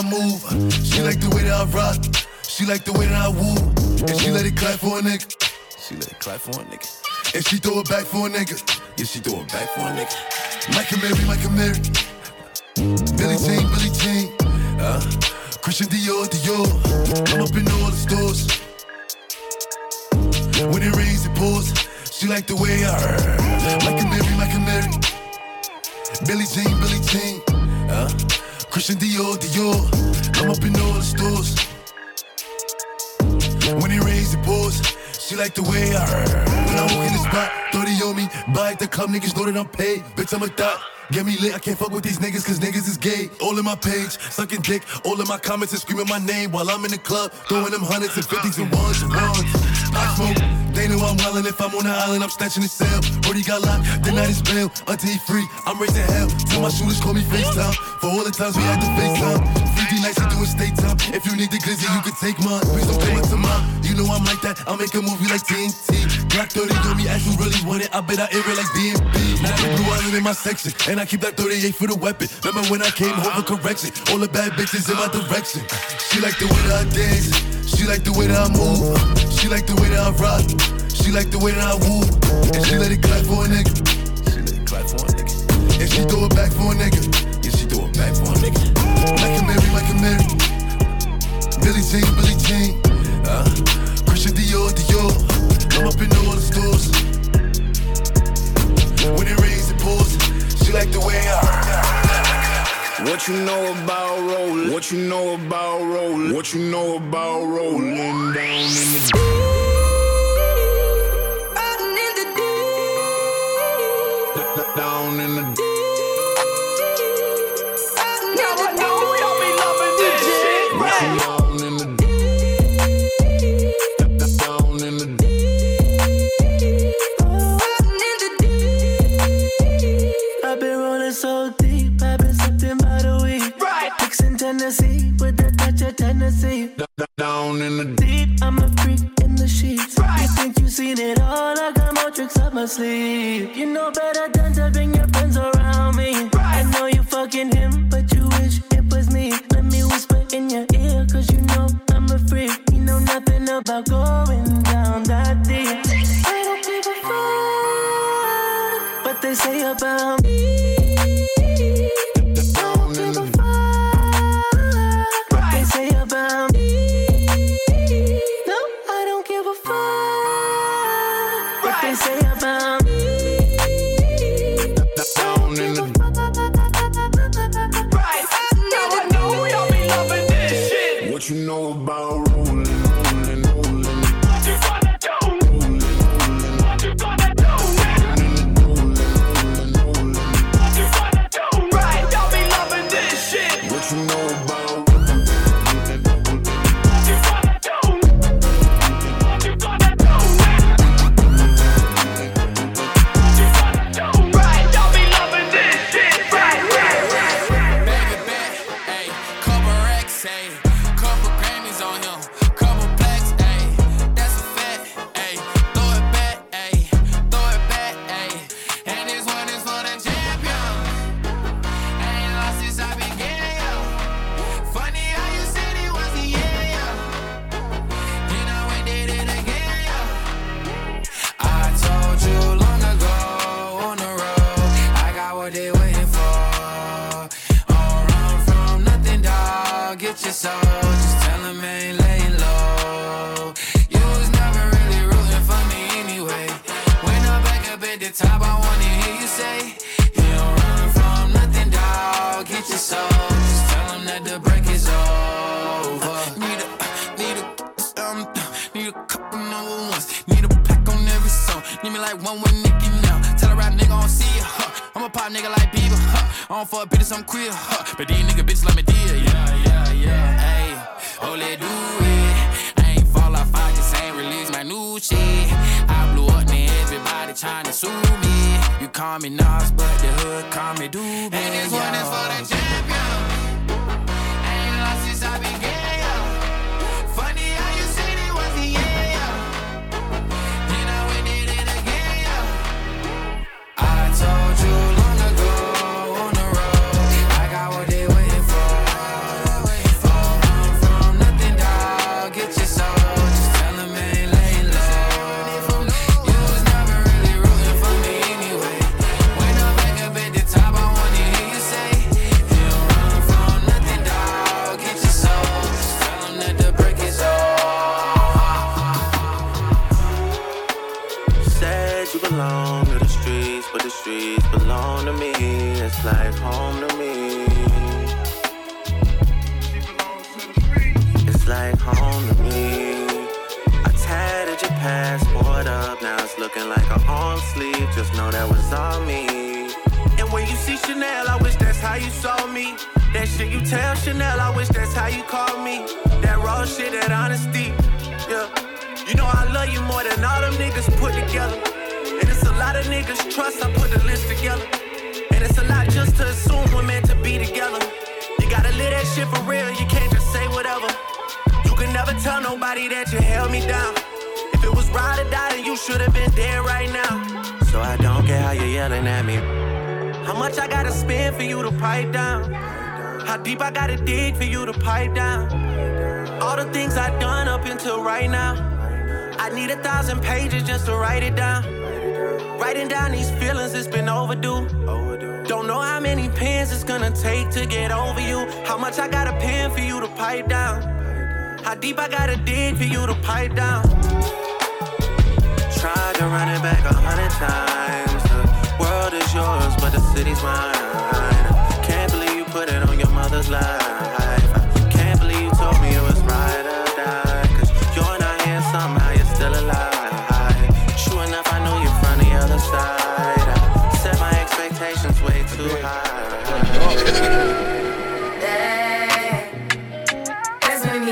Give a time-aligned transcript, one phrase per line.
[0.00, 0.40] I move.
[0.72, 2.00] She like the way that I rock.
[2.48, 3.52] She like the way that I woo.
[4.08, 5.28] And she let it clap for a nigga.
[5.76, 6.88] She let it clap for a nigga.
[7.34, 8.56] And she throw it back for a nigga.
[8.96, 10.16] Yeah, she throw it back for a nigga.
[10.72, 11.84] Mike Amiri, Mike Amiri.
[13.18, 14.32] Billy Jean, Billy Jean.
[14.80, 15.04] Uh,
[15.60, 16.64] Christian Dior, Dior.
[17.34, 18.48] I'm up in all the stores.
[20.72, 21.76] When it rains, it pours.
[22.08, 22.96] She like the way I
[23.84, 24.96] Mike Amiri, Mike Amiri.
[26.24, 27.42] Billy Jean, Billy Jean.
[27.90, 28.08] Uh,
[28.70, 29.82] Christian Dior, Dior.
[30.40, 31.58] I'm up in all the stores.
[33.82, 34.80] When he rains, the pours.
[35.18, 36.48] She like the way I heard.
[36.68, 38.28] When I walk in the spot, 30 on me.
[38.54, 40.02] Buy at the club, niggas know that I'm paid.
[40.14, 40.80] Bitch, I'm a thot.
[41.10, 43.28] Get me lit, I can't fuck with these niggas cause niggas is gay.
[43.42, 44.84] All in my page, sucking dick.
[45.04, 47.32] All in my comments and screaming my name while I'm in the club.
[47.48, 49.59] Throwing them hundreds and fifties and ones and ones.
[51.02, 51.46] I'm wildin'.
[51.46, 53.00] If I'm on the island, I'm snatching the cell.
[53.22, 54.70] Brody got locked, the night is bail.
[54.86, 56.28] Until he free, I'm raising hell.
[56.50, 57.74] Tell my shooters call me FaceTime.
[58.00, 59.40] For all the times we had to FaceTime.
[59.76, 60.96] 3D nights and doing state time.
[61.14, 62.62] If you need the glizzy, you can take mine.
[62.70, 63.62] Please don't come up to mine.
[63.82, 64.62] You know I'm like that.
[64.66, 66.28] I'll make a movie like TNT.
[66.30, 67.90] Black 30 on me, as you really want it.
[67.94, 69.42] I bet I air it like DMB.
[69.42, 70.72] Now the blue island in my section.
[70.88, 72.28] And I keep that 38 for the weapon.
[72.44, 73.90] Remember when I came home for correction?
[74.12, 75.62] All the bad bitches in my direction.
[76.10, 77.34] She like the way that I dance.
[77.66, 78.94] She like the way that I move.
[79.34, 80.79] She like the way that I rock.
[81.02, 82.04] She like the way that I woo.
[82.52, 83.72] And she let it clap for a nigga.
[84.28, 85.32] She let it clap for a nigga.
[85.80, 87.00] And she throw it back for a nigga.
[87.40, 88.60] Yeah, she throw it back for a nigga.
[89.16, 90.26] Like a Mary, like a Mary.
[91.64, 92.76] Billy Jean, Billy Jean.
[93.24, 93.48] Uh,
[94.04, 95.12] Christian Dior, Dior.
[95.80, 96.92] I'm up in all the stores.
[99.16, 100.12] When it rains, it pours.
[100.62, 101.70] She like the way I.
[103.04, 104.70] What you know about rolling?
[104.70, 106.34] What you know about rolling?
[106.34, 109.59] What you know about rolling down in the
[136.40, 136.74] Tennessee.
[137.18, 139.96] down in the Deep, I'm a freak in the sheets.
[139.98, 141.58] You think you've seen it all?
[141.58, 143.56] I got more tricks up my sleeve.
[143.56, 146.30] You know better than to bring your friends around me.
[146.34, 149.32] I know you're fucking him, but you wish it was me.
[149.52, 152.52] Let me whisper in your ear, cause you know I'm a freak.
[152.72, 155.78] You know nothing about going down that deep.
[156.26, 157.20] I don't give a fuck
[159.04, 160.19] what they say about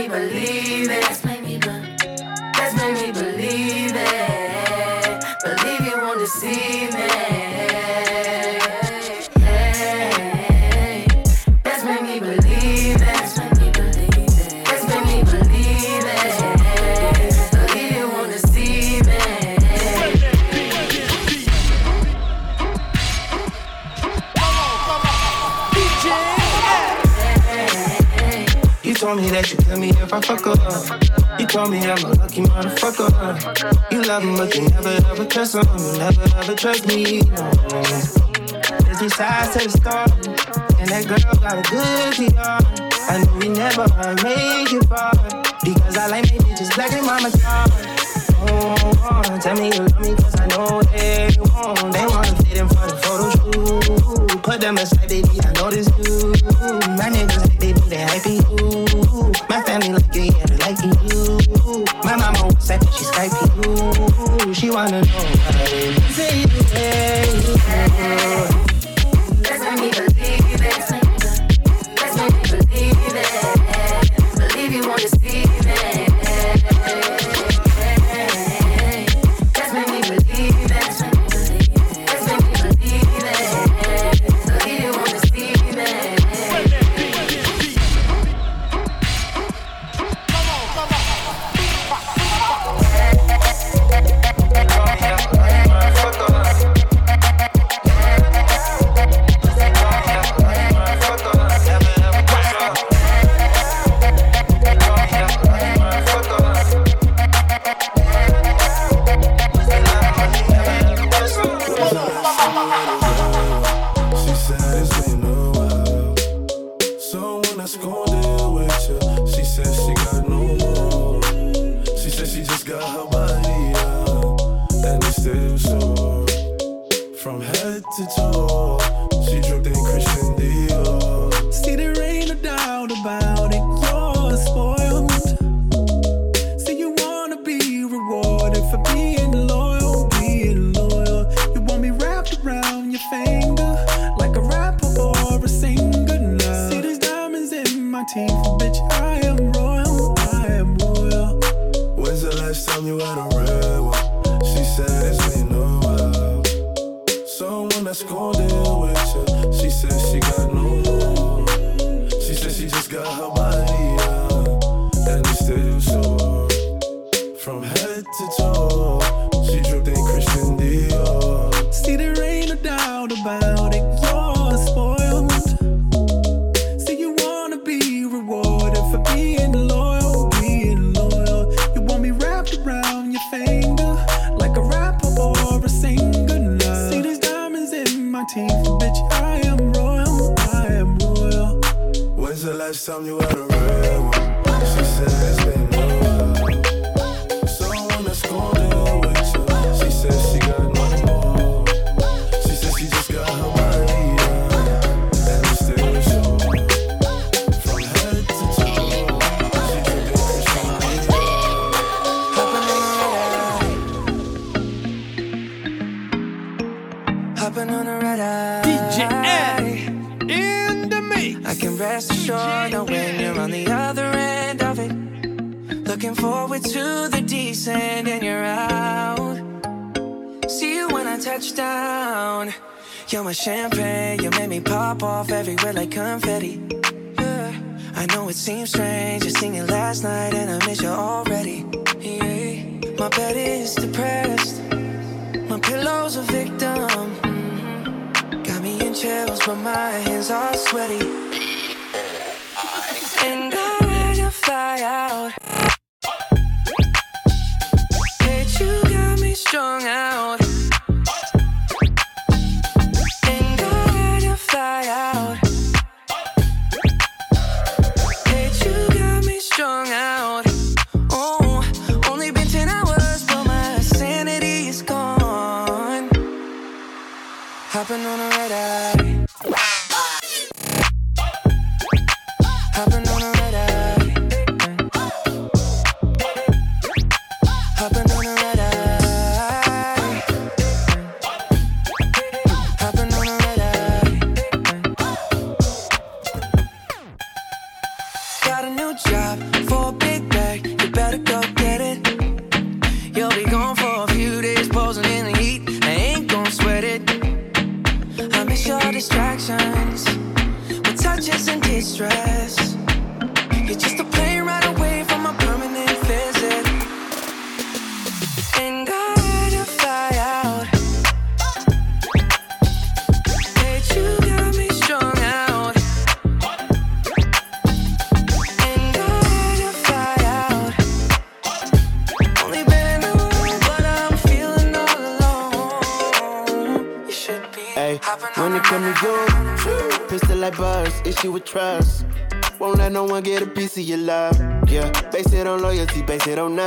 [0.07, 1.03] believe it.
[1.03, 1.99] Let's make me believe.
[2.57, 3.28] Let's make me believe.
[29.29, 31.41] me that you tell me if I fuck up.
[31.41, 33.93] You told me I'm a lucky motherfucker.
[33.93, 35.67] You love him, but you never ever trust him.
[35.79, 37.21] You never ever trust me.
[37.21, 37.51] No.
[38.85, 40.13] There's two sides to the story,
[40.81, 42.59] and that girl got a good PR.
[43.11, 43.87] I know we never
[44.25, 45.13] make it far
[45.65, 47.67] because I like me bitches black and mama car.
[48.41, 51.93] Oh, tell me you love me cause I know they won't.
[51.93, 54.18] They wanna fit in for the photo shoot.
[54.49, 56.33] Put them aside, they need to notice you.
[56.97, 58.41] My niggas like they need to hype you.
[59.51, 61.85] My family like you, yeah, they like you.
[62.03, 63.37] My mama was like she Skype
[64.47, 64.55] you.
[64.55, 66.17] She wanna know what it is.
[66.17, 66.41] Say
[68.45, 68.48] you.
[122.59, 123.73] She's got her body
[124.85, 126.27] and it's still sore.
[127.19, 128.79] From head to toe,
[129.25, 130.68] she dripped in Christian Dior.
[246.19, 246.89] A victim.
[247.23, 248.43] Mhm.
[248.45, 251.01] Got me in chills, but my hands are sweaty.
[253.25, 255.48] And I'm ready to fly out.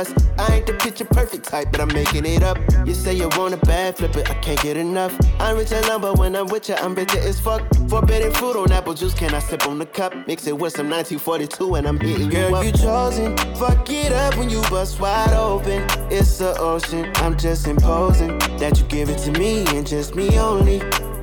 [0.02, 0.12] Us.
[0.38, 2.58] I ain't the picture perfect type, but I'm making it up.
[2.86, 5.16] You say you want a bad, flip it, I can't get enough.
[5.40, 7.62] I'm rich alone, but when I'm with you, I'm bitter as fuck.
[7.88, 10.14] Forbidden fruit on apple juice, can I sip on the cup?
[10.26, 12.64] Mix it with some 1942 and I'm hitting Girl, you up.
[12.64, 15.82] you chosen, fuck it up when you bust wide open.
[16.10, 20.38] It's the ocean, I'm just imposing that you give it to me and just me
[20.38, 20.80] only.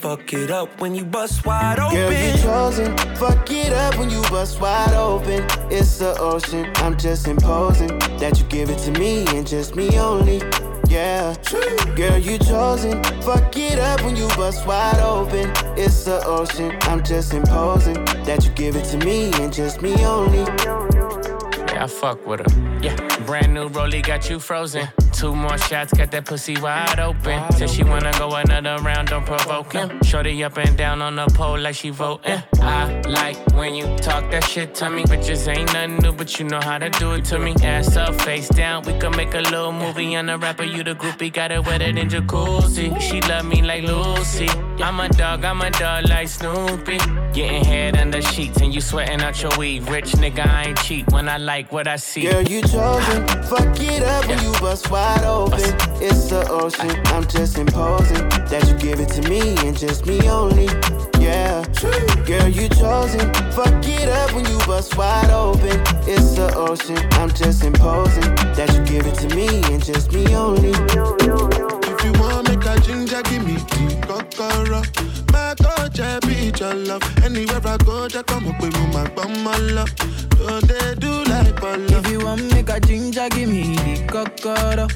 [0.00, 1.96] Fuck it up when you bust wide open.
[1.96, 2.96] Girl, you chosen.
[3.16, 5.44] Fuck it up when you bust wide open.
[5.72, 6.70] It's the ocean.
[6.76, 10.40] I'm just imposing that you give it to me and just me only.
[10.88, 11.34] Yeah,
[11.96, 13.02] girl, you chosen.
[13.22, 15.50] Fuck it up when you bust wide open.
[15.76, 16.78] It's the ocean.
[16.82, 20.44] I'm just imposing that you give it to me and just me only.
[21.72, 22.80] Yeah, I fuck with her.
[22.80, 22.94] Yeah,
[23.26, 24.88] brand new rollie got you frozen.
[25.18, 27.42] Two more shots, got that pussy wide open.
[27.50, 30.00] Said she wanna go another round, don't provoke him.
[30.04, 32.40] Shorty up and down on the pole like she voting.
[32.60, 35.02] I like when you talk that shit to me.
[35.02, 37.52] Bitches ain't nothing new, but you know how to do it to me.
[37.64, 40.14] Ass up, face down, we can make a little movie.
[40.14, 43.00] On the rapper, you the groupie, got it wetter than jacuzzi.
[43.00, 44.48] She love me like Lucy.
[44.80, 46.98] I'm a dog, I'm a dog like Snoopy.
[47.32, 49.88] Getting head under sheets and you sweating out your weave.
[49.88, 52.22] Rich nigga, I ain't cheap when I like what I see.
[52.22, 53.26] Girl, you chosen.
[53.50, 55.60] Fuck it up when you bust wide open.
[56.00, 56.90] It's the ocean.
[57.06, 60.66] I'm just imposing that you give it to me and just me only.
[61.18, 61.64] Yeah,
[62.26, 63.32] girl, you chosen.
[63.52, 65.80] Fuck it up when you bust wide open.
[66.06, 66.98] It's the ocean.
[67.12, 70.72] I'm just imposing that you give it to me and just me only.
[71.90, 75.07] If you want make a ginger, give me the.
[75.48, 77.02] My coach, I be love.
[77.24, 79.94] Anywhere I go, just come up with my bum, my love.
[80.36, 81.86] Don't they do like Polo?
[81.86, 84.88] If you want make a ginger, give me the cocoa.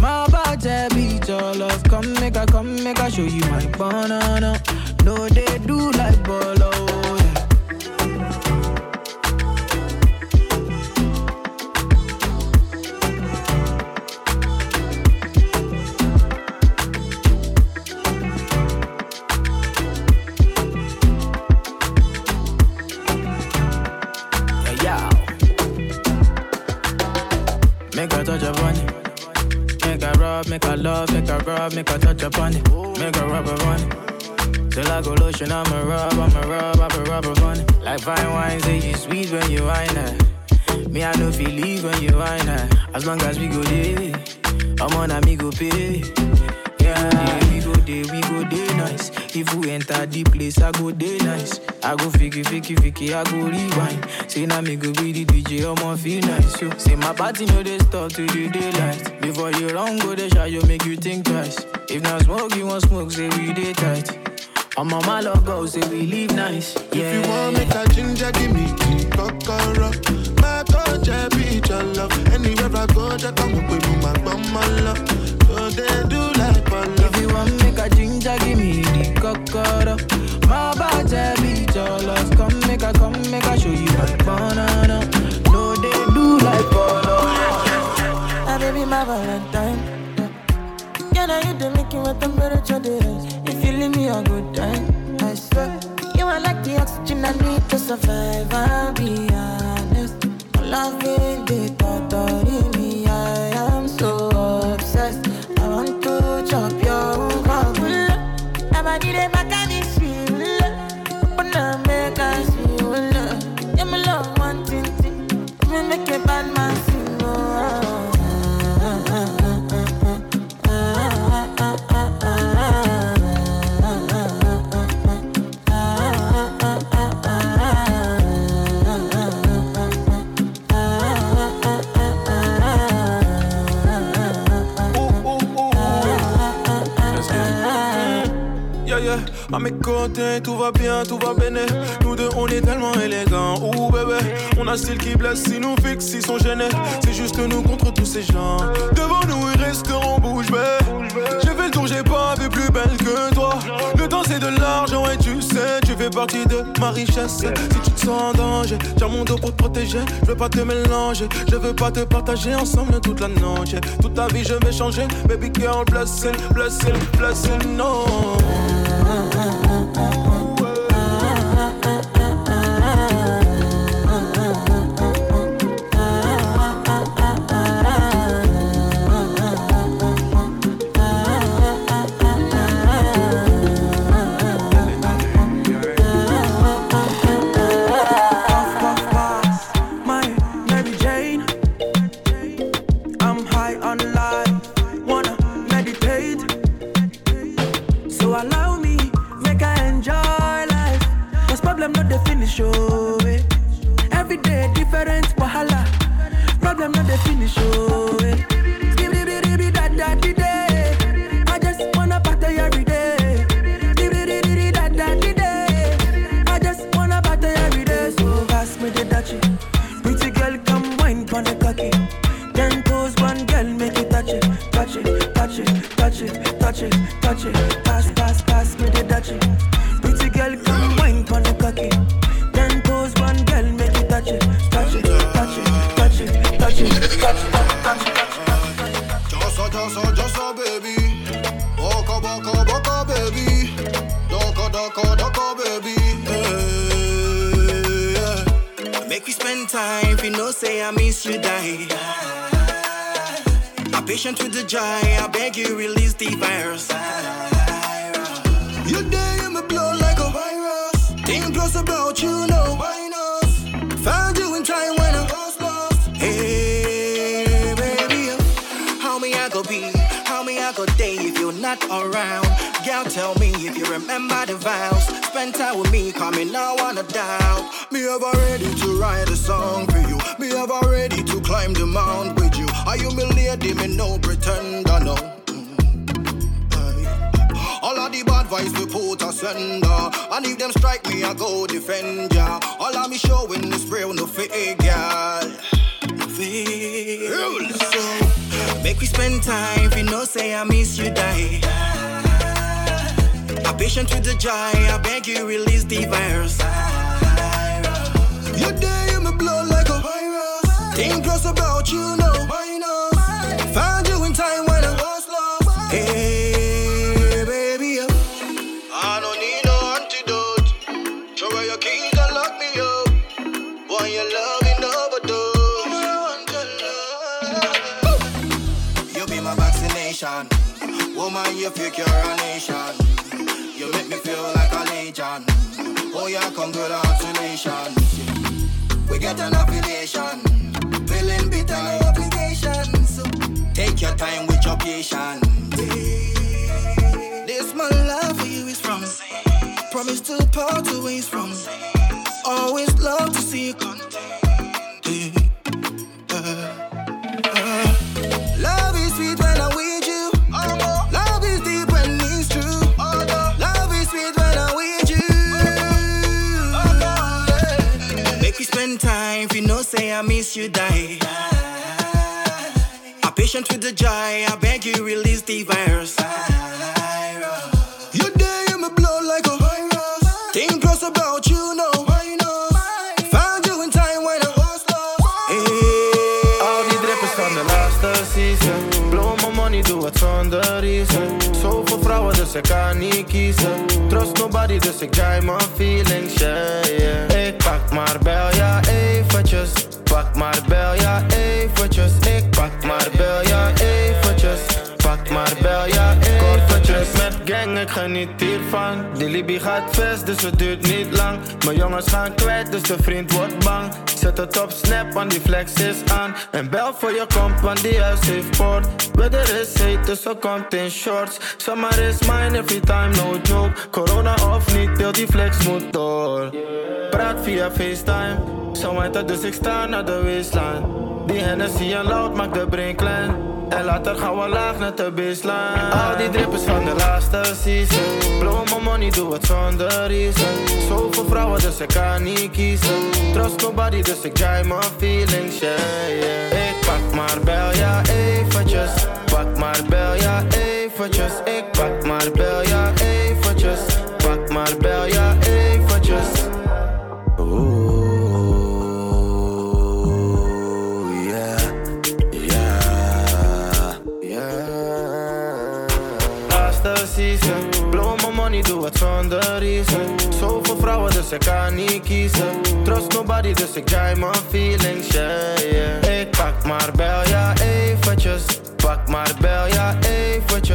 [0.00, 1.84] My body beat your love.
[1.84, 4.60] Come make a, come make a show you my banana.
[5.04, 7.19] No, they do like bolo.
[31.80, 32.68] Make her touch upon it.
[32.98, 34.70] Make her rub upon it.
[34.70, 37.82] Till I go lotion, I'ma rub, I'ma rub, I'ma rub upon it.
[37.82, 40.14] Like fine wine, say you sweet when you wine her.
[40.90, 42.68] Me, I know feel leave when you wine her.
[42.92, 44.12] As long as we go there,
[44.82, 46.02] I'm on a me go pay.
[46.80, 49.10] Yeah, we go there, we go there nice.
[49.32, 51.60] If we enter the place, I go there nice.
[51.84, 54.06] I go fiki, fiki, fiki, I go rewind.
[54.30, 56.60] Say now me go be the DJ, I'ma feel nice.
[56.60, 56.70] Yo.
[56.78, 59.20] Say my party know they start to the daylight.
[59.20, 61.64] Before you run, go the shot, you make you think twice.
[61.88, 64.18] If not smoke, you want smoke, say we day tight.
[64.76, 66.74] I'm on my logo, say we live nice.
[66.92, 67.12] Yeah.
[67.12, 68.66] If you want make a ginger, give me
[69.10, 69.90] kokoro.
[70.40, 72.12] My I be your love.
[72.34, 74.98] Anywhere I go, just come up with my bum, my love.
[75.46, 76.80] So they do like ball.
[76.80, 76.99] If you want make
[78.30, 79.96] a ginger, give me the cocoa.
[80.48, 81.52] My body be
[82.06, 82.30] love.
[82.36, 84.98] Come make a, come make a show you my banana.
[85.52, 87.16] No, they do like polo.
[88.46, 89.78] Ah, baby, my Valentine.
[91.14, 93.34] Yeah, now you do make it with temperature rise.
[93.46, 95.80] If you leave me a good time, I swear.
[96.16, 98.52] You are like the oxygen I need to survive.
[98.52, 100.16] I'll be honest.
[100.62, 102.89] Loving the thought of me,
[109.02, 109.39] Nobody
[139.52, 141.50] à mes côtés, tout va bien, tout va bien.
[142.02, 143.54] Nous deux, on est tellement élégants.
[143.62, 144.18] Ouh, bébé,
[144.58, 146.68] on a style qui blesse, si nous fixe, ils sont gênés.
[147.04, 148.58] C'est juste nous contre tous ces gens.
[148.94, 150.78] Devant nous, ils resteront bouche bée.
[151.42, 153.58] J'ai fait le tour, j'ai pas vu plus belle que toi.
[153.96, 157.38] Le temps, c'est de l'argent, et tu sais, tu fais partie de ma richesse.
[157.38, 157.46] Si
[157.84, 160.00] tu te sens en danger, tiens mon dos pour te protéger.
[160.22, 163.74] Je veux pas te mélanger, je veux pas te partager ensemble toute la noche.
[164.00, 165.06] Toute ta vie, je vais changer.
[165.28, 168.04] Baby girl, blessing, blessing, blessing, no.
[169.10, 170.19] My
[262.22, 264.04] you, no minus.
[264.04, 266.08] Found you in time when I was lost.
[266.16, 268.36] Hey, baby,
[269.00, 269.90] how me I go be?
[270.24, 272.48] How me I go day if you're not around?
[272.84, 275.04] Girl, tell me if you remember the vows.
[275.26, 277.64] Spend time with me, coming now wanna doubt.
[277.90, 280.18] Me ever ready to write a song for you.
[280.38, 282.66] Me ever ready to climb the mount with you.
[282.86, 283.74] Are you my lady?
[283.74, 285.39] Me no pretender, no.
[288.10, 290.10] The bad vibes we put a sender.
[290.32, 292.58] And if them strike me, I go defend ya.
[292.78, 295.42] All of me showing is real, no fake, girl.
[296.36, 298.02] Feel so
[298.82, 301.60] Make we spend time, if you know say I miss you die.
[303.66, 306.58] I'm patient with the joy, I beg you release the virus.
[308.58, 310.96] You there, you me blow like a virus.
[310.96, 313.74] Think close about you, no minus.
[313.74, 315.92] Found you in time when I was lost.
[315.92, 316.29] Hey,
[331.32, 332.74] Woman, you fake you're nation.
[333.76, 335.44] You make me feel like a legion.
[336.12, 338.18] Oh yeah, congratulations.
[339.08, 340.40] We get an affiliation.
[341.06, 343.06] Feeling bitter, no obligation.
[343.06, 343.22] So
[343.74, 345.46] take your time with your patience.
[347.46, 349.04] This my love for you is from.
[349.92, 351.52] Promise to part ways from.
[352.44, 354.16] Always love to see you content.
[356.32, 356.74] Uh,
[357.54, 357.94] uh.
[358.58, 359.49] Love is sweet
[369.90, 371.18] say I miss you, die.
[373.24, 374.08] I'm patient with the joy.
[374.52, 376.14] I beg you, release the virus.
[378.12, 380.22] You there in my blood like a virus.
[380.52, 381.90] Think close about you, no.
[383.34, 385.50] Found you in time when I was lost.
[386.66, 391.40] Al die drippers van de laatste season Blow my money, do doe het zonder reason
[391.60, 396.98] Zoveel vrouwen, dus ik kan niet kiezen Trust nobody, dus ik draai mijn feelings, yeah,
[396.98, 399.29] yeah Ik pak maar bel, ja eventjes
[400.50, 400.99] Pak maar
[408.12, 411.38] Die Libby gaat vast, dus het duurt niet lang.
[411.64, 413.92] Mijn jongens gaan kwijt, dus de vriend wordt bang.
[414.14, 416.34] Zet het op snap, want die flex is aan.
[416.50, 418.86] En bel voor je komt, want die huis heeft poort.
[419.12, 421.38] Weather is heet, dus ze komt in shorts.
[421.56, 423.72] Summer is mine every time, no joke.
[423.90, 426.50] Corona of niet, heel die flex moet door.
[427.10, 428.36] Praat via FaceTime.
[428.72, 430.82] Zo heet het, dus ik sta naar de waistline.
[431.26, 435.10] Die Hennessy en loud maakt de brain klein en later gaan we laag naar de
[435.10, 435.90] baseline.
[435.92, 438.38] Al die drippers van de laatste season.
[438.38, 440.66] Blow my money, doe het zonder reason.
[440.88, 443.10] Zoveel vrouwen, dus ik kan niet kiezen.
[443.32, 446.68] Trust nobody, dus ik draai mijn feelings, yeah.
[446.68, 448.90] Ik pak maar bel, ja eventjes.
[449.24, 451.32] Pak maar bel, ja eventjes.
[451.44, 453.80] Ik pak maar bel, ja eventjes.
[454.16, 455.36] Pak maar bel, ja
[468.70, 470.16] doe het zonder reason.
[470.38, 472.62] Zoveel vrouwen, dus ik kan niet kiezen.
[472.84, 476.20] Trust nobody, dus ik draai mijn feelings, yeah, yeah.
[476.20, 478.42] Ik pak maar bel, ja eventjes.
[478.76, 480.69] Pak maar bel, ja eventjes.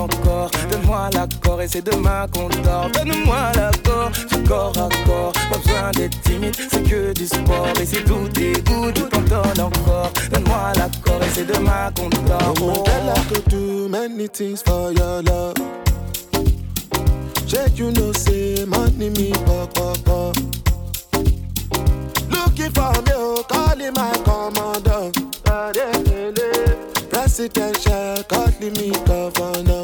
[0.00, 0.50] Encore.
[0.70, 2.90] Donne-moi l'accord et c'est demain qu'on dort.
[2.92, 5.32] Donne-moi l'accord, du corps à corps.
[5.50, 7.68] Pas besoin d'être timide, c'est que du sport.
[7.80, 10.10] Et si tout est good, je t'en donne encore.
[10.32, 12.54] Donne-moi l'accord et c'est demain qu'on dort.
[12.62, 15.54] Oh, girl, I could do many things for your love.
[17.46, 20.36] Check you know say money me pop pop pop.
[22.30, 25.10] Looking for me, oh, calling my commander.
[27.10, 29.79] Presidential, calling me governor.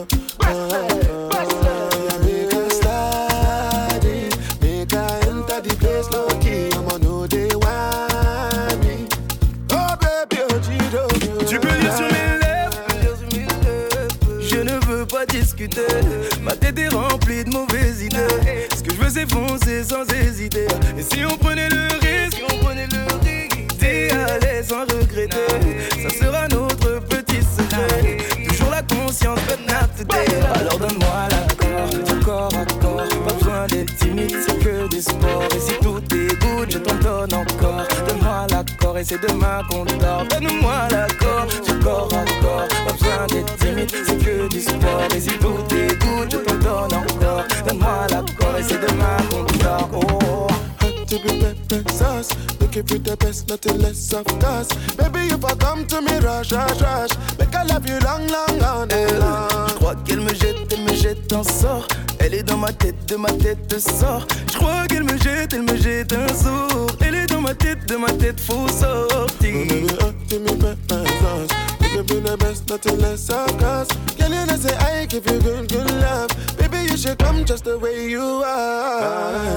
[20.98, 25.36] Et si on prenait le risque, on prenait le risque, t'es à l'aise sans regretter.
[26.02, 28.16] Ça sera notre petit secret.
[28.48, 30.24] Toujours la conscience, but not today.
[30.54, 33.08] Alors donne-moi l'accord, corps à corps.
[33.26, 35.42] Pas besoin d'être timide, c'est que du sport.
[35.54, 37.82] Et si tout good, je t'en donne encore.
[38.08, 40.24] Donne-moi l'accord et c'est demain qu'on dort.
[40.30, 41.46] Donne-moi l'accord,
[41.82, 42.68] corps à corps.
[42.86, 45.08] Pas besoin d'être timide, c'est que du sport.
[45.14, 47.44] Et si tout good, je t'en donne encore.
[47.66, 49.90] Donne-moi l'accord et c'est demain qu'on dort.
[49.92, 50.46] Oh.
[51.06, 52.30] To be pepper sauce.
[52.60, 54.68] Looking for the best, nothing less of course.
[54.96, 57.10] Baby, if I come to me, rush, rush, rush.
[57.38, 59.68] Make I love you long, long, on and long.
[59.68, 61.86] Je crois qu'elle me jette, elle me jette un sort.
[62.18, 64.26] Elle est dans ma tête, de ma tête sort.
[64.50, 66.88] Je crois qu'elle me jette, elle me jette un sort.
[67.00, 69.86] Elle est dans ma tête, de ma tête, faut sortir.
[70.28, 71.50] To me, pepper sauce.
[71.94, 73.88] Looking for the best, nothing less of course.
[74.18, 76.30] Girl, you know say I give you good, good love.
[76.58, 79.56] Baby, you should come just the way you are.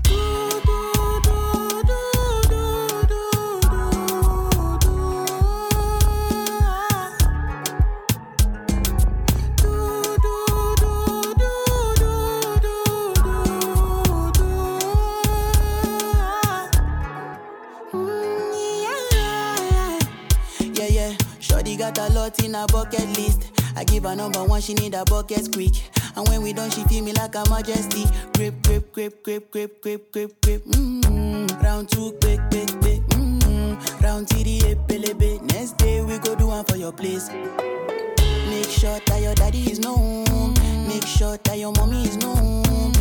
[22.31, 23.51] A lot in her bucket list.
[23.75, 25.73] I give her number one, she need a bucket quick.
[26.15, 28.05] And when we done, she feel me like a majesty.
[28.35, 30.63] Grip, grip, grip, grip, grip, grip, grip, grip.
[30.65, 31.63] Mm-hmm.
[31.63, 33.01] Round two, quick, quick, quick.
[33.09, 34.03] Mm-hmm.
[34.03, 35.41] Round three, pelebe.
[35.53, 37.29] Next day we go do one for your place.
[37.29, 40.53] Make sure that your daddy is known.
[40.87, 43.00] Make sure that your mommy is known.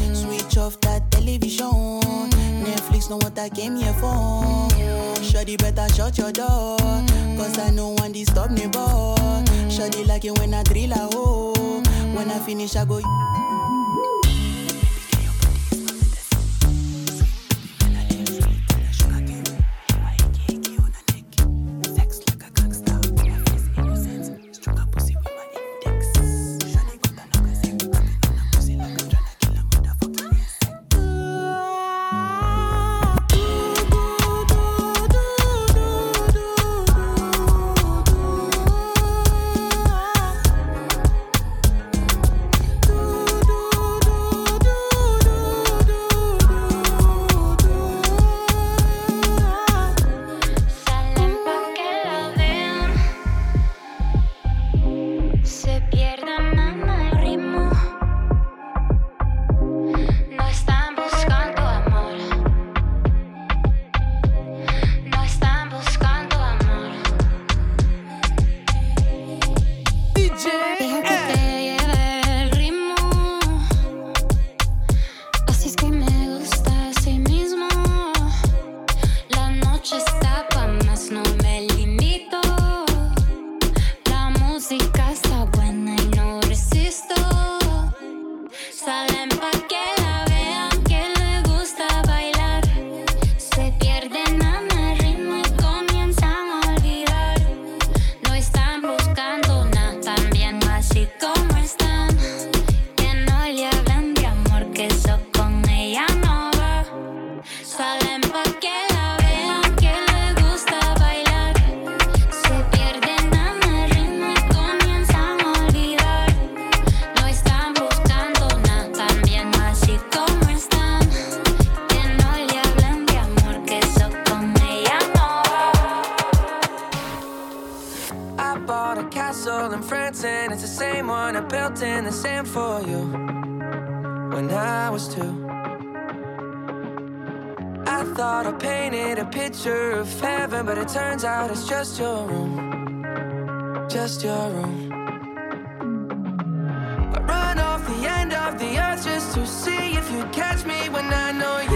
[0.51, 2.01] Switch off that television.
[2.65, 4.43] Netflix know what I came here for.
[5.23, 6.77] Shawty better shut your door.
[7.37, 9.15] Cause I know one disturb me boy.
[9.69, 11.83] Shawty like it when I drill a hole.
[12.17, 13.01] When I finish, I go.
[141.71, 144.93] just your room, just your room.
[147.15, 150.89] I run off the end of the earth just to see if you catch me
[150.89, 151.70] when I know you.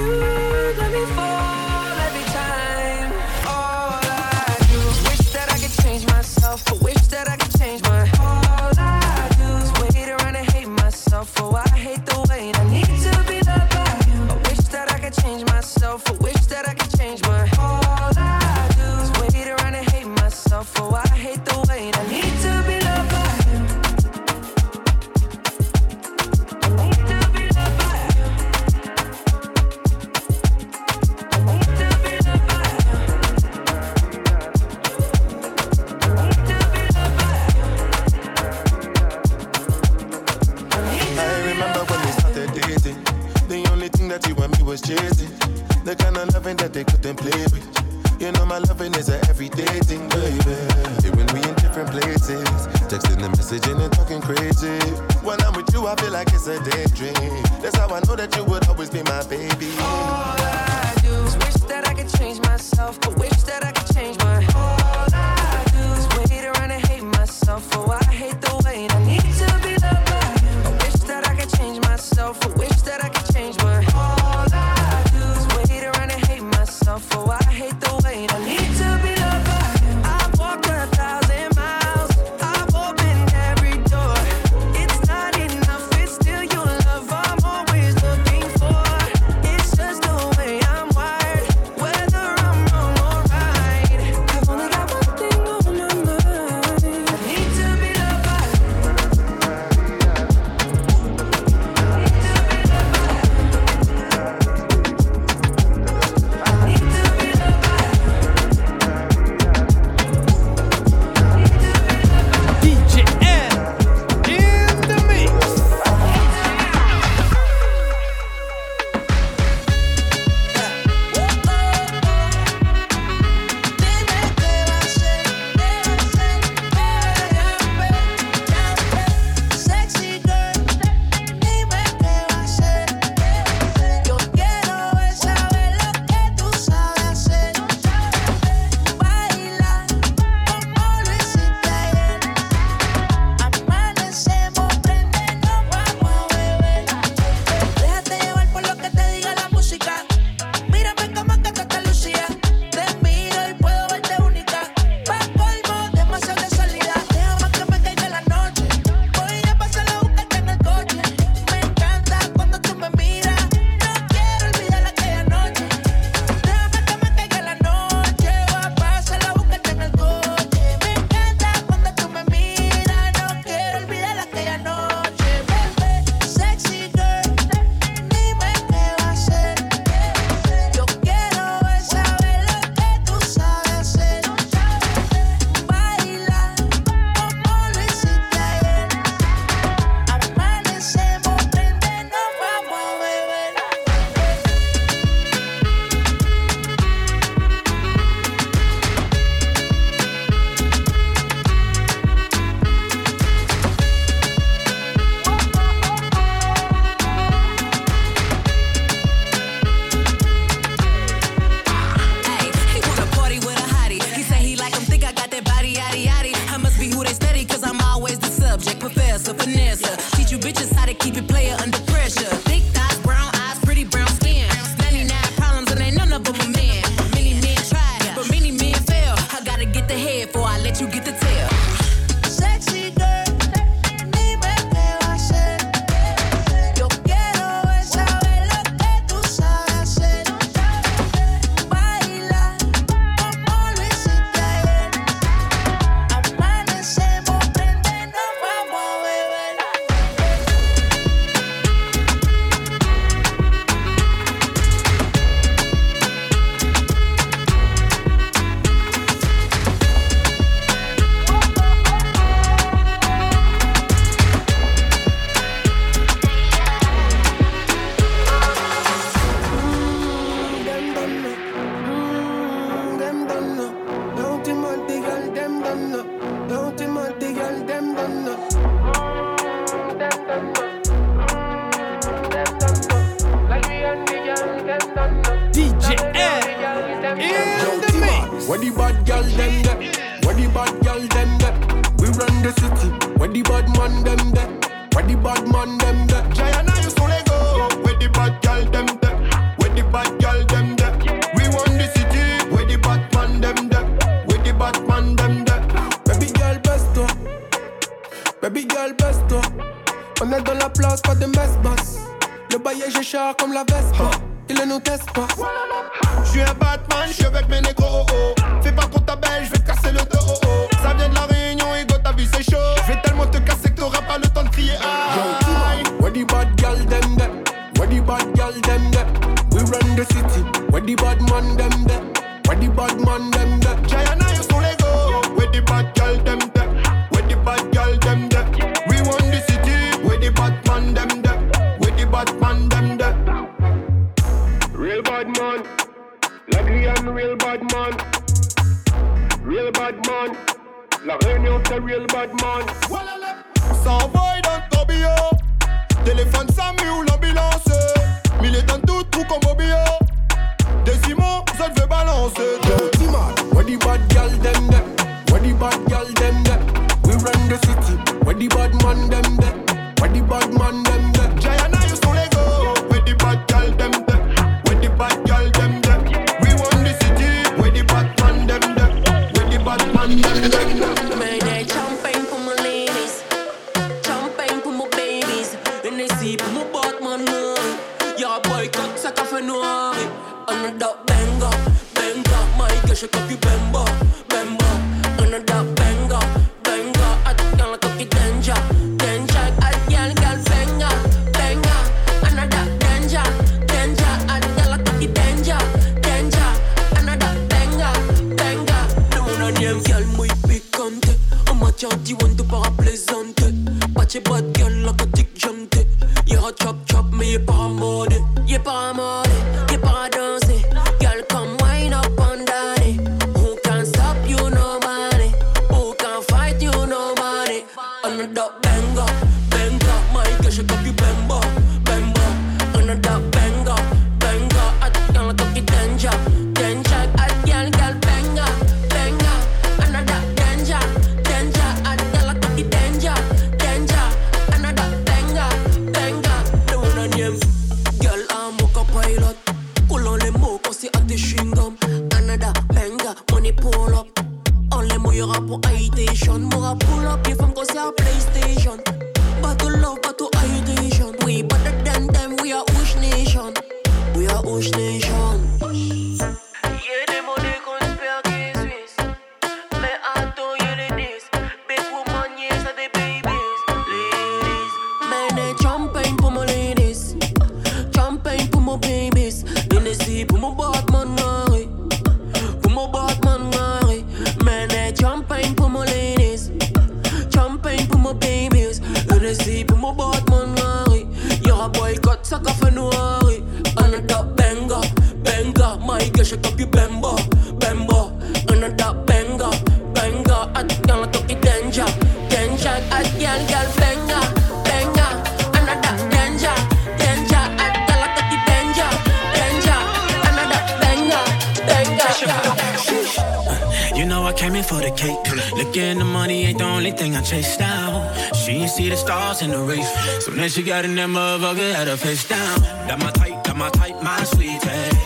[514.97, 515.19] cake.
[515.57, 518.15] Looking the money ain't the only thing I chase down.
[518.35, 519.91] She ain't see the stars in the race.
[520.25, 522.61] So then she got in that motherfucker, had her face down.
[522.89, 524.59] Got my type, got my type, my sweetie.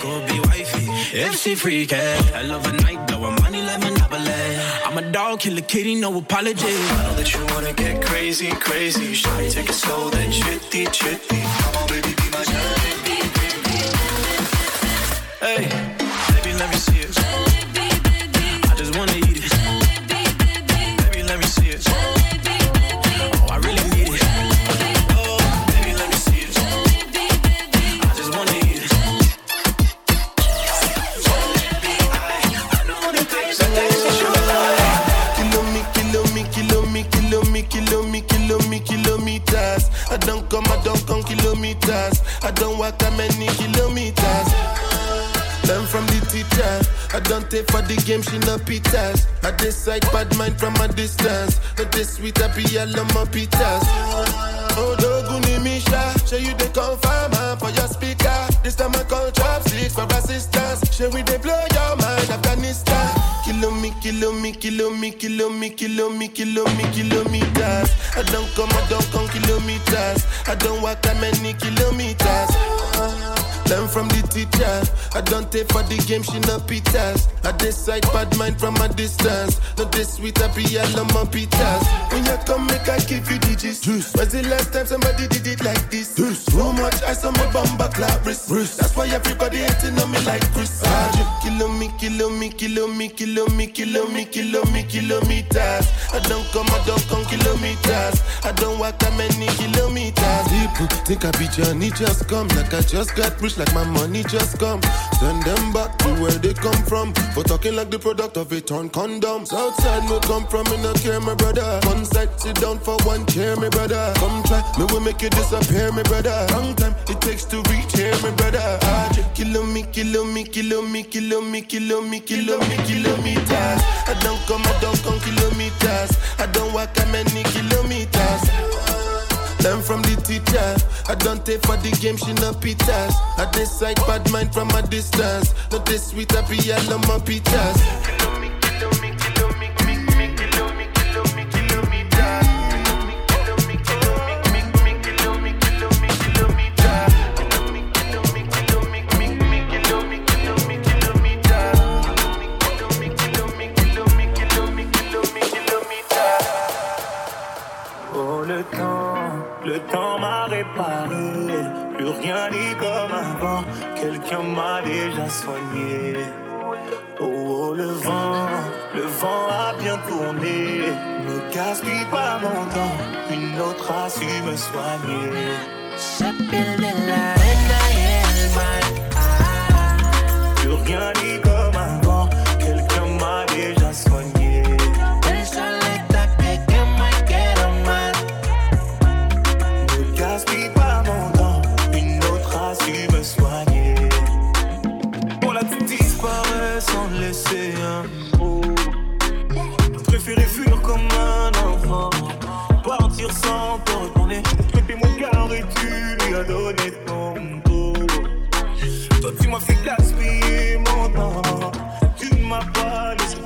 [0.02, 0.86] Go be wifey,
[1.16, 1.96] if she freaky.
[1.96, 4.32] Hell of a night, though, I'm money like Monopoly.
[4.84, 6.66] I'm a dog, killer kitty, no apology.
[6.66, 9.12] I know that you wanna get crazy, crazy.
[9.14, 11.87] Shawty, take it slow, then chitty, chitty.
[47.88, 49.26] the game, she not pitas.
[49.42, 51.58] I decide bad mind from a distance.
[51.76, 53.82] But this sweet happy, I love my pitas.
[54.76, 58.36] Oh, Doguni Misha, show you the confirm for your speaker.
[58.62, 60.84] This time I call trap chopsticks for assistance.
[60.94, 63.08] Show we they blow your mind, Afghanistan.
[63.44, 67.90] Kilo me, kilo me, kilo me, kilo me, kilo me, kilo me, kilometers.
[68.14, 70.26] I don't come, I don't come kilometers.
[70.46, 72.50] I don't walk that many kilometers.
[72.52, 73.37] Uh-huh.
[73.68, 74.80] Learn from the teacher.
[75.14, 77.28] I don't take for the game, she no pitas.
[77.44, 79.60] I decide bad mind from a distance.
[79.76, 81.82] Not this sweet, I be all on my pitas.
[82.12, 83.86] When you come, I give you digits.
[83.86, 86.14] When's the last time somebody did it like this?
[86.14, 88.48] Too much ice on my bumper clap wrist.
[88.48, 90.82] That's why everybody hating on me like Chris.
[90.84, 95.86] Ah, Kilo me, kilo me, kilo me, kilo me, kilo me, kilo me, kilometers.
[96.12, 98.22] I don't come, I don't come kilometers.
[98.44, 100.46] I don't walk that many kilometers.
[100.48, 102.48] People think I be Johnny, just come.
[102.48, 104.80] Like I just got rich, like my money just come.
[105.20, 107.12] Send them back to where they come from.
[107.34, 109.44] For talking like the product of a torn condom.
[109.44, 111.80] Southside, me come from, me no care, my brother.
[111.84, 114.12] One side, sit down for one chair, my brother.
[114.16, 116.46] Come try, me will make you disappear, my brother.
[116.52, 118.78] Long time it takes to reach here, my brother.
[118.82, 123.80] Ah, kilo me, kilo me, kilo me, kilo me, kilo me, kilo me, kilometers.
[124.06, 126.10] I don't come, I don't come kilometers.
[126.38, 128.42] I don't walk that many kilometers.
[129.64, 130.76] Learn from the teacher.
[131.08, 133.14] I don't take for the game, she no pitas.
[133.38, 135.54] I decide bad mind from a distance.
[135.72, 138.57] Not this sweet, I be all on my pitas.
[164.28, 166.16] Quelqu'un m'a déjà soigné.
[167.18, 168.46] Oh, oh, le vent,
[168.94, 170.82] le vent a bien tourné.
[171.26, 172.96] Ne gaspille pas mon temps.
[173.30, 175.30] Une autre a su me soigner.
[180.56, 181.12] Plus rien
[206.38, 207.34] as donné ton
[207.64, 207.92] dos.
[209.20, 211.72] Toi tu m'as fait gaspiller mon temps,
[212.16, 213.36] tu m'as pas laissé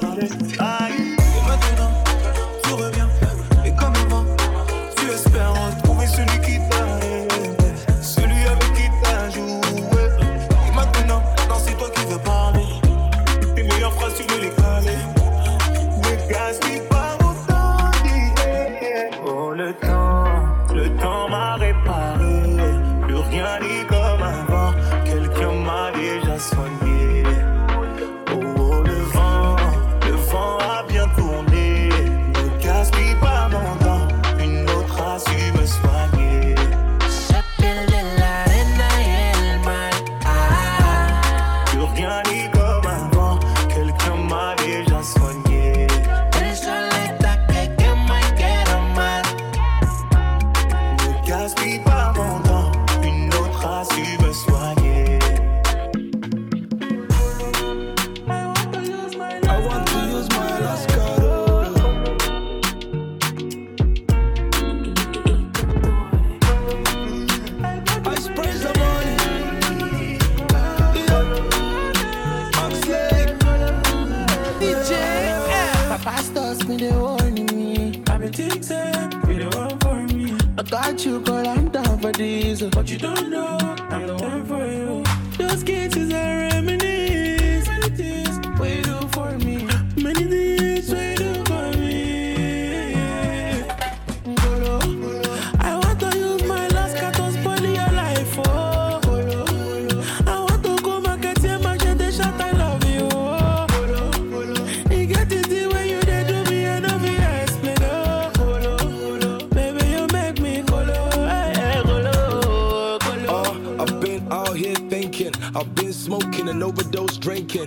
[116.32, 117.66] smoking and overdose drinking.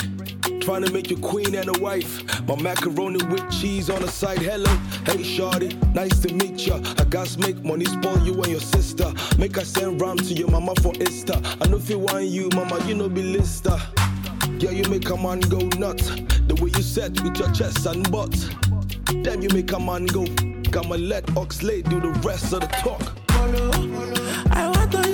[0.61, 2.23] Trying to make you queen and a wife.
[2.47, 4.39] My macaroni with cheese on the side.
[4.39, 4.71] Hello,
[5.05, 6.79] hey shorty, nice to meet ya.
[6.97, 9.11] I gotta make money spoil you and your sister.
[9.37, 11.39] Make I send ram to your mama for Easter.
[11.61, 13.77] I know if you want you, mama, you know be lister.
[14.59, 16.09] Yeah, you make a man go nuts.
[16.47, 18.33] The way you set with your chest and butt.
[19.23, 20.25] Damn, you make a man go.
[20.77, 23.01] I'ma let Oxley do the rest of the talk.
[24.51, 25.04] I want to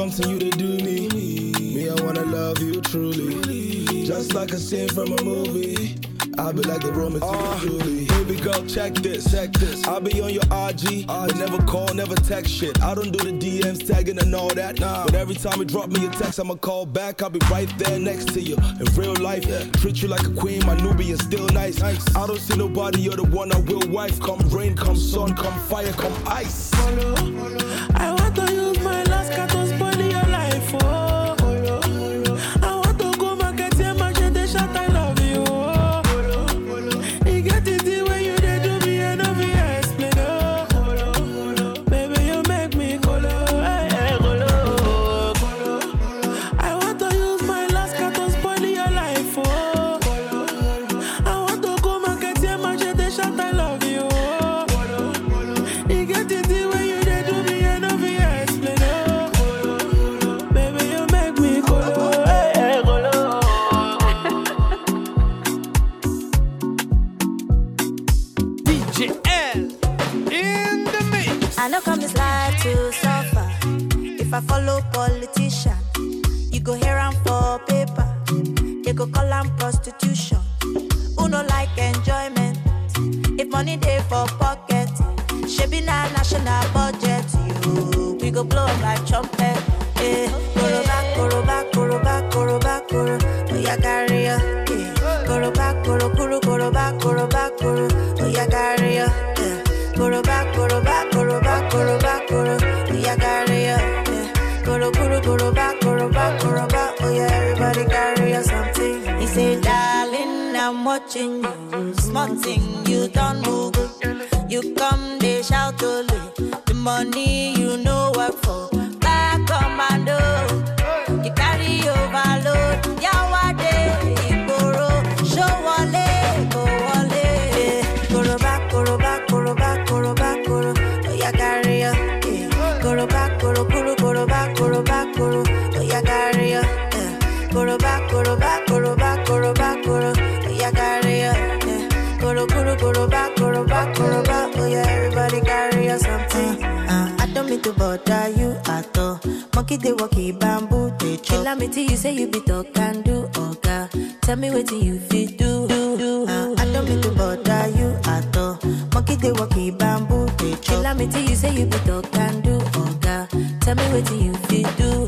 [0.00, 1.08] wanting you to do me.
[1.10, 4.06] Me, I wanna love you truly.
[4.06, 5.98] Just like a scene from a movie.
[6.38, 8.06] I'll be like the Roman uh, Julie.
[8.06, 9.86] Baby girl, check this, check this.
[9.86, 12.80] I'll be on your RG, but never call, never text shit.
[12.82, 14.80] I don't do the DMs, tagging and all that.
[14.80, 15.04] Nah.
[15.04, 17.20] But every time you drop me a text, I'ma call back.
[17.20, 18.56] I'll be right there next to you.
[18.56, 19.44] In real life,
[19.82, 21.78] treat you like a queen, my Nubian still nice.
[21.80, 22.16] nice.
[22.16, 24.18] I don't see nobody, you're the one I will wife.
[24.20, 26.70] Come rain, come sun, come fire, come ice.
[26.70, 27.14] Follow,
[27.96, 28.59] I want to
[79.00, 80.38] go call am prostitution.
[81.16, 82.58] Who no like enjoyment?
[83.40, 84.88] If money dey for pocket,
[85.48, 87.24] shebi na national budget.
[87.64, 89.56] You, we go blow like trumpet.
[89.96, 92.29] Eh, koroba, koroba, koroba,
[111.10, 111.94] watching you.
[111.94, 113.74] Small thing, you don't move.
[114.48, 116.20] You come, they shout only.
[116.66, 118.79] The money you know work for.
[147.90, 149.20] Bother you at all.
[149.54, 151.44] Monkey they walkie bamboo they chop.
[151.44, 153.88] Kill me till you say you be talk and do oga.
[154.20, 155.66] Tell me what you fit do.
[155.66, 156.26] do, do.
[156.28, 158.58] Uh, I don't mean to bother you at all.
[158.94, 160.82] Monkey they walkie bamboo they chop.
[160.84, 163.16] Kill me till you say you be talk and do oga.
[163.60, 164.99] Tell me what you fit do.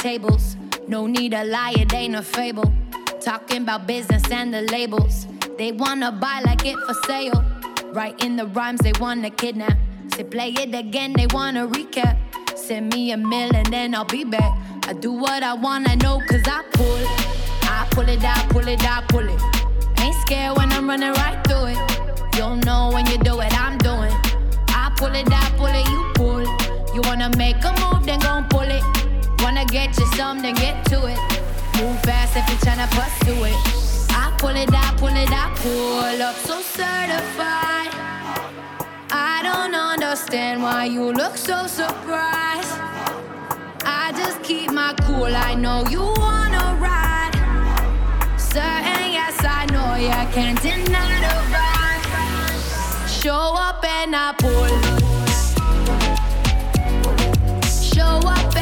[0.00, 0.56] Tables.
[0.88, 2.72] No need a lie, it ain't a fable.
[3.20, 5.26] Talking about business and the labels.
[5.58, 7.44] They wanna buy like it for sale.
[7.92, 9.76] Writing the rhymes they wanna kidnap.
[10.14, 12.16] Say play it again, they wanna recap.
[12.56, 14.52] Send me a mill and then I'll be back.
[14.88, 17.02] I do what I wanna know cause I pull.
[17.62, 19.40] I pull it I pull it I pull it.
[20.00, 22.36] Ain't scared when I'm running right through it.
[22.36, 24.14] You'll know when you do what I'm doing.
[24.68, 26.38] I pull it I pull it, you pull.
[26.38, 26.94] It.
[26.94, 28.99] You wanna make a move, then gon' pull it.
[29.42, 31.18] Wanna get you some, then get to it.
[31.80, 33.56] Move fast if you're tryna pursue it.
[34.10, 36.36] I pull it out, pull it out, pull up.
[36.36, 37.90] So certified.
[39.12, 42.74] I don't understand why you look so surprised.
[43.84, 47.34] I just keep my cool, I know you wanna ride.
[48.36, 51.90] Certain, yes, I know you can't deny the vibe.
[53.22, 54.70] Show up and I pull.
[57.68, 58.56] Show up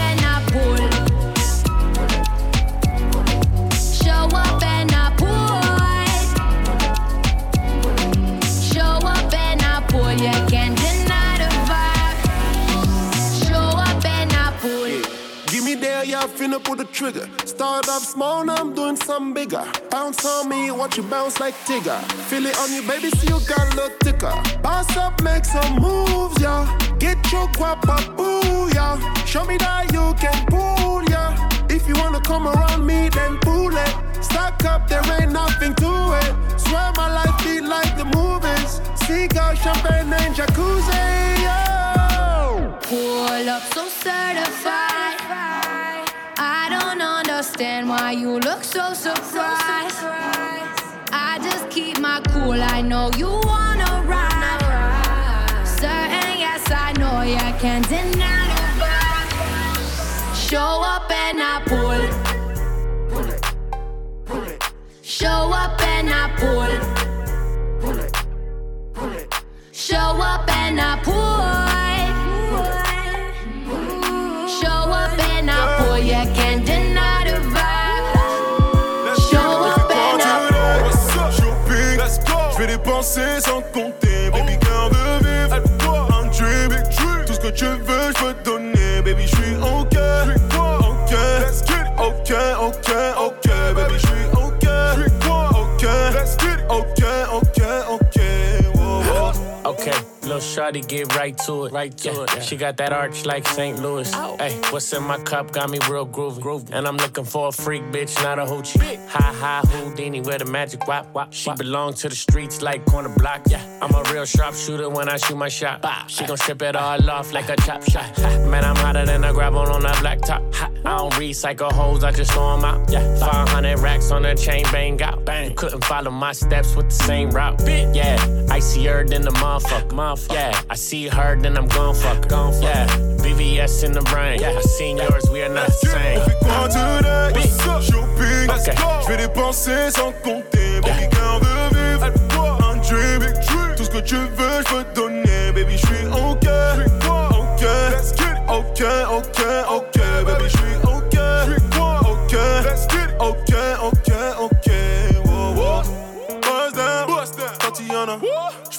[16.39, 17.29] finna pull the trigger.
[17.45, 19.65] Start off small, now I'm doing something bigger.
[19.91, 22.01] Bounce on me, watch you bounce like Tigger.
[22.29, 24.35] Feel it on you, baby, see you got a little thicker.
[24.63, 26.63] Bounce up, make some moves, yeah.
[27.01, 28.97] Get your guap up, boo, yeah.
[29.25, 31.35] Show me that you can pull, yeah.
[31.69, 33.95] If you wanna come around me, then pull it.
[34.23, 36.31] Stack up, there ain't nothing to it.
[36.61, 38.81] Swear my life be like the movies.
[39.07, 41.03] Cigar, champagne, and jacuzzi,
[41.43, 42.79] yeah.
[42.83, 44.89] Pull up so certified.
[47.49, 49.97] Understand why you look so surprised.
[51.11, 54.59] I just keep my cool, I know you wanna ride.
[55.81, 60.37] boy, I know you can't deny the vibe.
[60.37, 62.03] Show up and I pull.
[63.09, 63.31] Pull
[64.45, 64.63] it.
[65.01, 66.69] Show up and I pull.
[66.77, 66.83] It,
[68.93, 69.35] pull it.
[69.73, 71.49] Show up and I pull.
[74.61, 75.99] Show up and I pull.
[75.99, 76.27] Yeah,
[82.59, 84.08] je vais dépenser sans compter,
[100.71, 101.73] little shawty, get right to it.
[101.73, 102.43] Right to it.
[102.43, 103.81] She got that arch like St.
[103.81, 104.13] Louis.
[104.39, 106.41] Hey, what's in my cup got me real groovy.
[106.41, 106.71] groovy.
[106.73, 108.99] And I'm looking for a freak bitch, not a hoochie.
[109.09, 111.33] Hi hi Houdini with a magic wop wop.
[111.33, 113.43] She belong to the streets like corner block.
[113.49, 115.85] Yeah, I'm a real sharpshooter when I shoot my shot.
[116.09, 118.19] She gon' strip it all off like a chop shot.
[118.19, 120.43] Ha, Man, I'm hotter than a gravel on that black top.
[120.55, 122.91] Ha, I don't recycle hoes, I just throw 'em out.
[122.91, 125.25] Yeah, 500 racks on the chain, bang out.
[125.25, 125.55] Bang.
[125.55, 127.61] Couldn't follow my steps with the same route.
[127.95, 128.19] Yeah,
[128.51, 129.89] I see her than the motherfucker.
[129.91, 130.35] motherfucker.
[130.35, 132.25] Yeah, I see her then I'm gon' fuck.
[132.25, 132.29] her.
[132.29, 132.87] Gon' yeah,
[133.23, 134.41] VVS in the brain.
[134.41, 136.21] Yeah, I seen yours, we are not the same.
[136.43, 137.49] Quoi today?
[137.81, 138.49] Shopping,
[139.03, 142.13] je vais dépenser sans compter, baby garde vivre.
[142.69, 143.23] Un dream,
[143.77, 146.49] tout ce que tu veux, je peux te donner, baby je suis ok.
[147.31, 149.41] Ok, Let's get ok, ok,
[149.71, 151.19] ok, baby je suis ok.
[152.31, 152.35] Ok,
[153.21, 153.53] ok,
[153.83, 154.69] ok, ok.
[155.25, 155.83] Wow, wow.
[156.41, 158.21] Buzz down, Tatiana.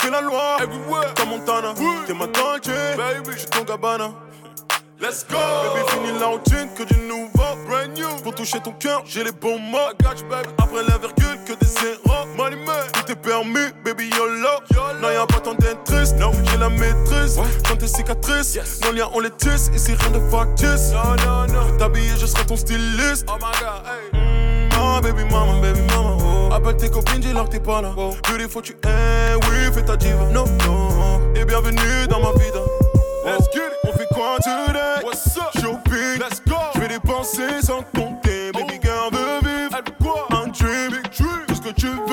[0.10, 0.58] Fais la loi,
[1.16, 1.74] comme Montana.
[2.08, 4.12] T'es ma Dolce, baby, je suis ton Gabbana.
[5.00, 5.38] Let's go!
[5.38, 8.10] Baby, fini la routine, que du nouveau, brand new.
[8.24, 9.78] Pour toucher ton cœur, j'ai les bons mots.
[9.78, 10.50] I got you, baby.
[10.58, 12.26] Après la virgule, que des zéros.
[12.36, 14.50] Money man, tout est permis, baby, YOLO.
[15.00, 17.40] Non, y'a pas tant d'être triste, non, j'ai la maîtrise.
[17.68, 19.70] Quand tes cicatrices, nos liens, on les tisse.
[19.76, 20.92] Ici, rien de factice.
[20.92, 21.68] Non, non, non.
[21.68, 23.28] Je t'habiller, je serai ton styliste.
[23.30, 24.70] Oh my god, hey.
[24.74, 26.19] Ah, baby mama, baby mama.
[26.60, 27.94] Appelle tes copines, dis-leur que t'es pas là.
[27.96, 28.14] Oh.
[28.28, 30.26] Beautiful, tu es, oui, fais ta diva.
[30.34, 31.34] No, no.
[31.34, 32.60] Et bienvenue dans ma vida.
[33.26, 33.90] Let's get it.
[33.90, 35.06] On fait quoi today?
[35.06, 35.52] What's up?
[35.62, 36.20] Shopping.
[36.20, 36.58] Let's go.
[36.76, 38.52] Je vais dépenser sans compter.
[38.52, 39.82] Baby, garde vivre.
[40.04, 40.28] quoi?
[40.32, 41.02] Un dream.
[41.48, 42.09] Tout ce que tu veux,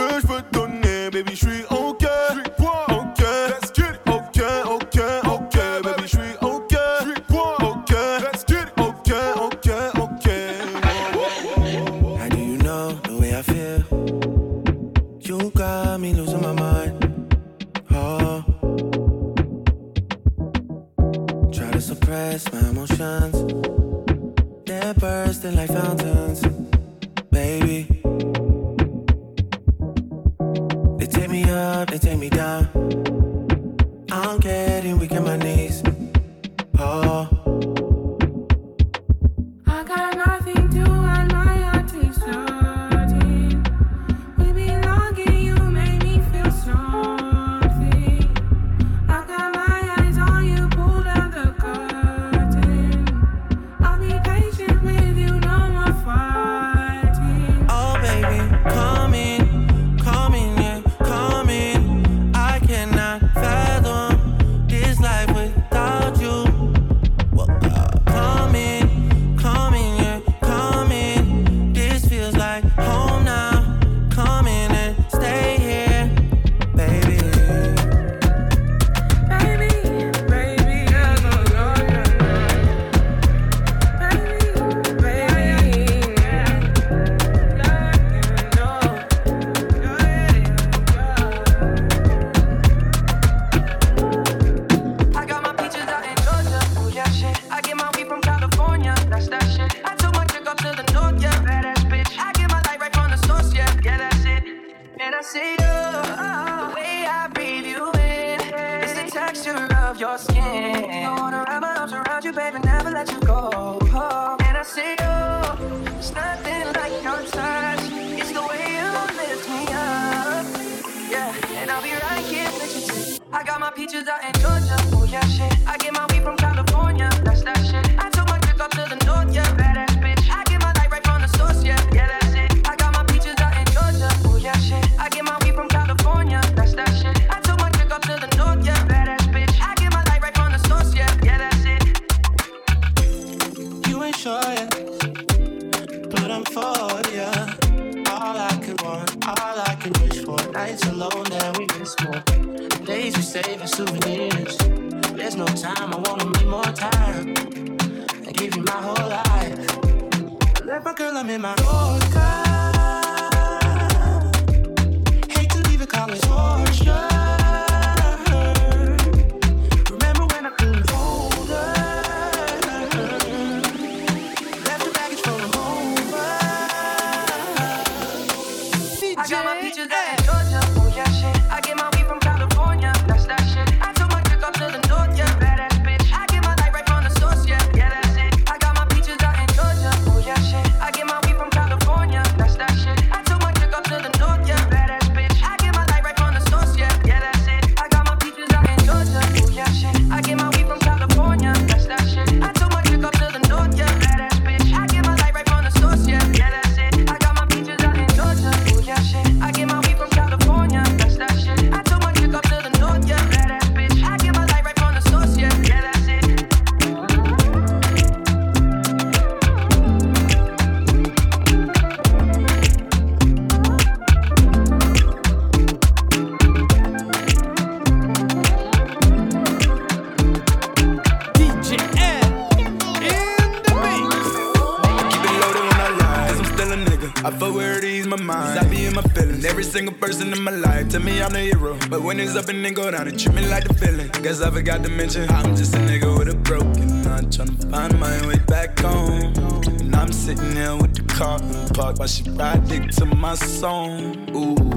[250.47, 254.29] sitting with the car in park while she ride dick to my song.
[254.35, 254.77] Ooh.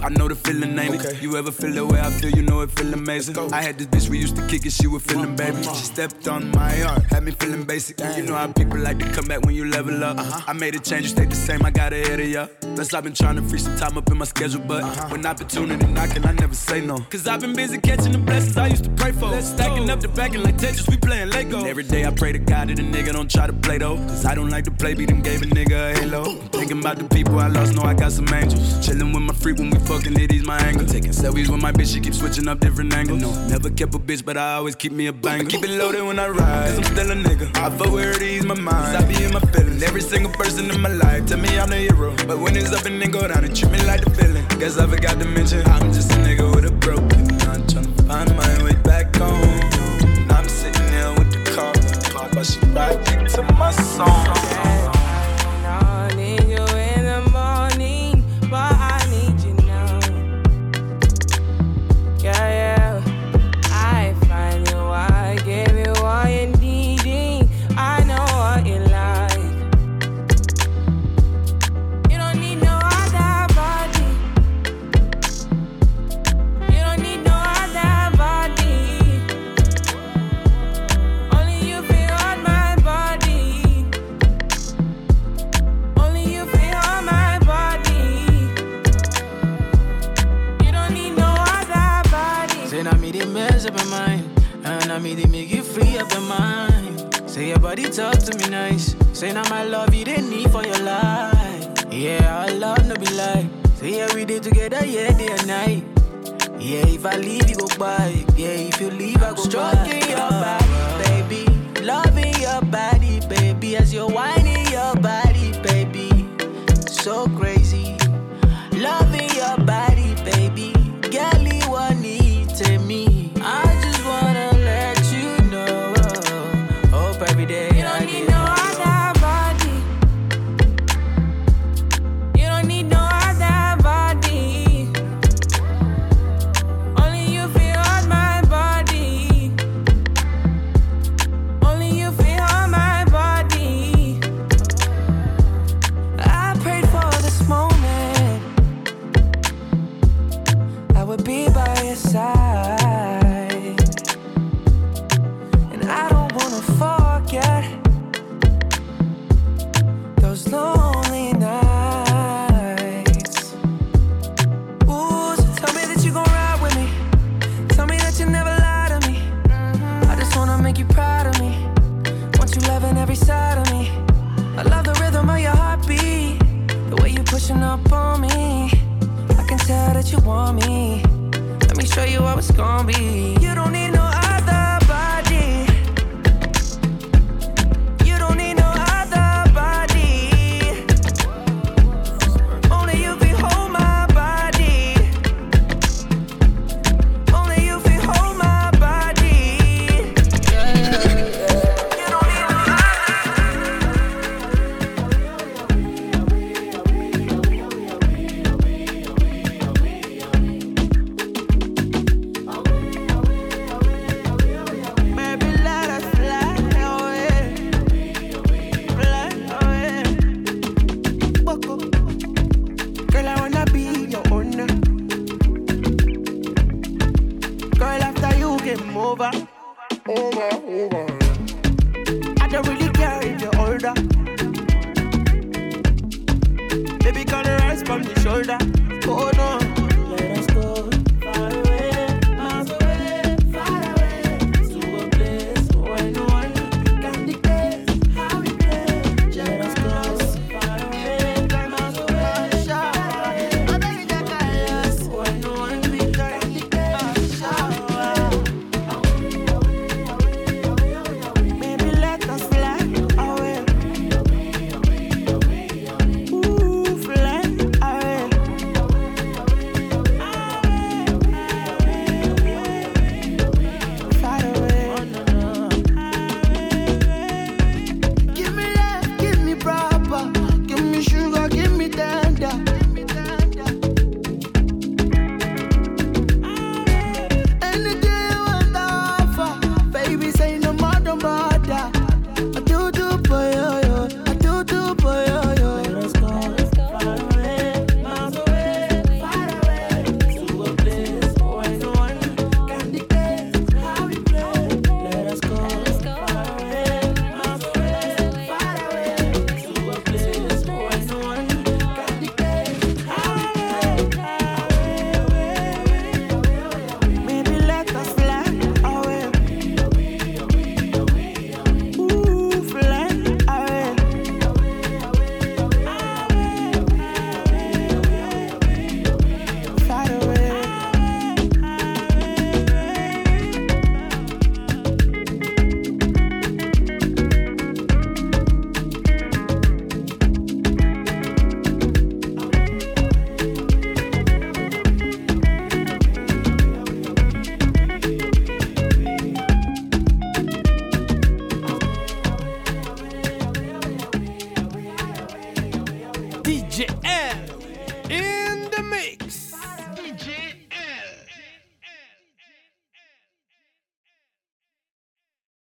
[0.00, 1.20] I know the feeling, ain't it?
[1.20, 2.30] You ever feel the way I feel?
[2.30, 3.36] You know it feel amazing.
[3.52, 5.60] I had this bitch we used to kick it, she was feeling baby.
[5.62, 7.98] She stepped on my heart, had me feeling basic.
[8.16, 10.18] You know how people like to come back when you level up.
[10.18, 10.42] Uh-huh.
[10.46, 11.64] I made a change, you stayed the same.
[11.64, 12.46] I got ahead of ya.
[12.74, 15.08] Plus I've been trying to free some time up in my schedule, but uh-huh.
[15.08, 16.98] when opportunity knocking, I never say no.
[17.10, 19.40] Cause I've been busy catching the blessings I used to pray for.
[19.42, 21.58] Stacking up the backing like Tetris, we playing Lego.
[21.58, 23.96] And every day I pray to God that a nigga don't try to play though.
[23.96, 26.24] Cause I don't like to play, beat them gave a nigga a halo.
[26.52, 28.84] Thinking about the people I lost, know I got some angels.
[28.84, 30.86] Chilling with my freak when we fucking it, he's my angle.
[30.86, 33.20] Taking selfies with my bitch, she keep switching up different angles.
[33.20, 35.44] No, never kept a bitch, but I always keep me a banger.
[35.44, 37.56] Keep it loaded when I ride, cause I'm still a nigga.
[37.56, 38.96] I fuck where it ease my mind.
[38.96, 39.82] I be in my feelings.
[39.82, 42.14] Every single person in my life tell me I'm the hero.
[42.26, 44.46] But when it's up and then go down, it treat me like the villain.
[44.58, 47.62] Guess I forgot to mention I'm just a nigga with a broken heart.
[47.70, 49.42] Tryna find my way back home.
[50.18, 51.72] And I'm sitting there with the car.
[52.38, 54.67] While she ride dick to my song.
[97.68, 98.96] Body talk to me nice.
[99.12, 101.68] Say now my love you they didn't need for your life.
[101.92, 103.46] Yeah, our love no be lie.
[103.74, 105.84] Say yeah we did together, yeah day and night.
[106.58, 108.24] Yeah, if I leave you go by.
[108.38, 110.08] Yeah, if you leave I go Stroking by.
[110.16, 111.44] your body, baby.
[111.84, 113.76] Loving your body, baby.
[113.76, 116.26] As you're whining your body, baby.
[116.86, 117.57] So crazy.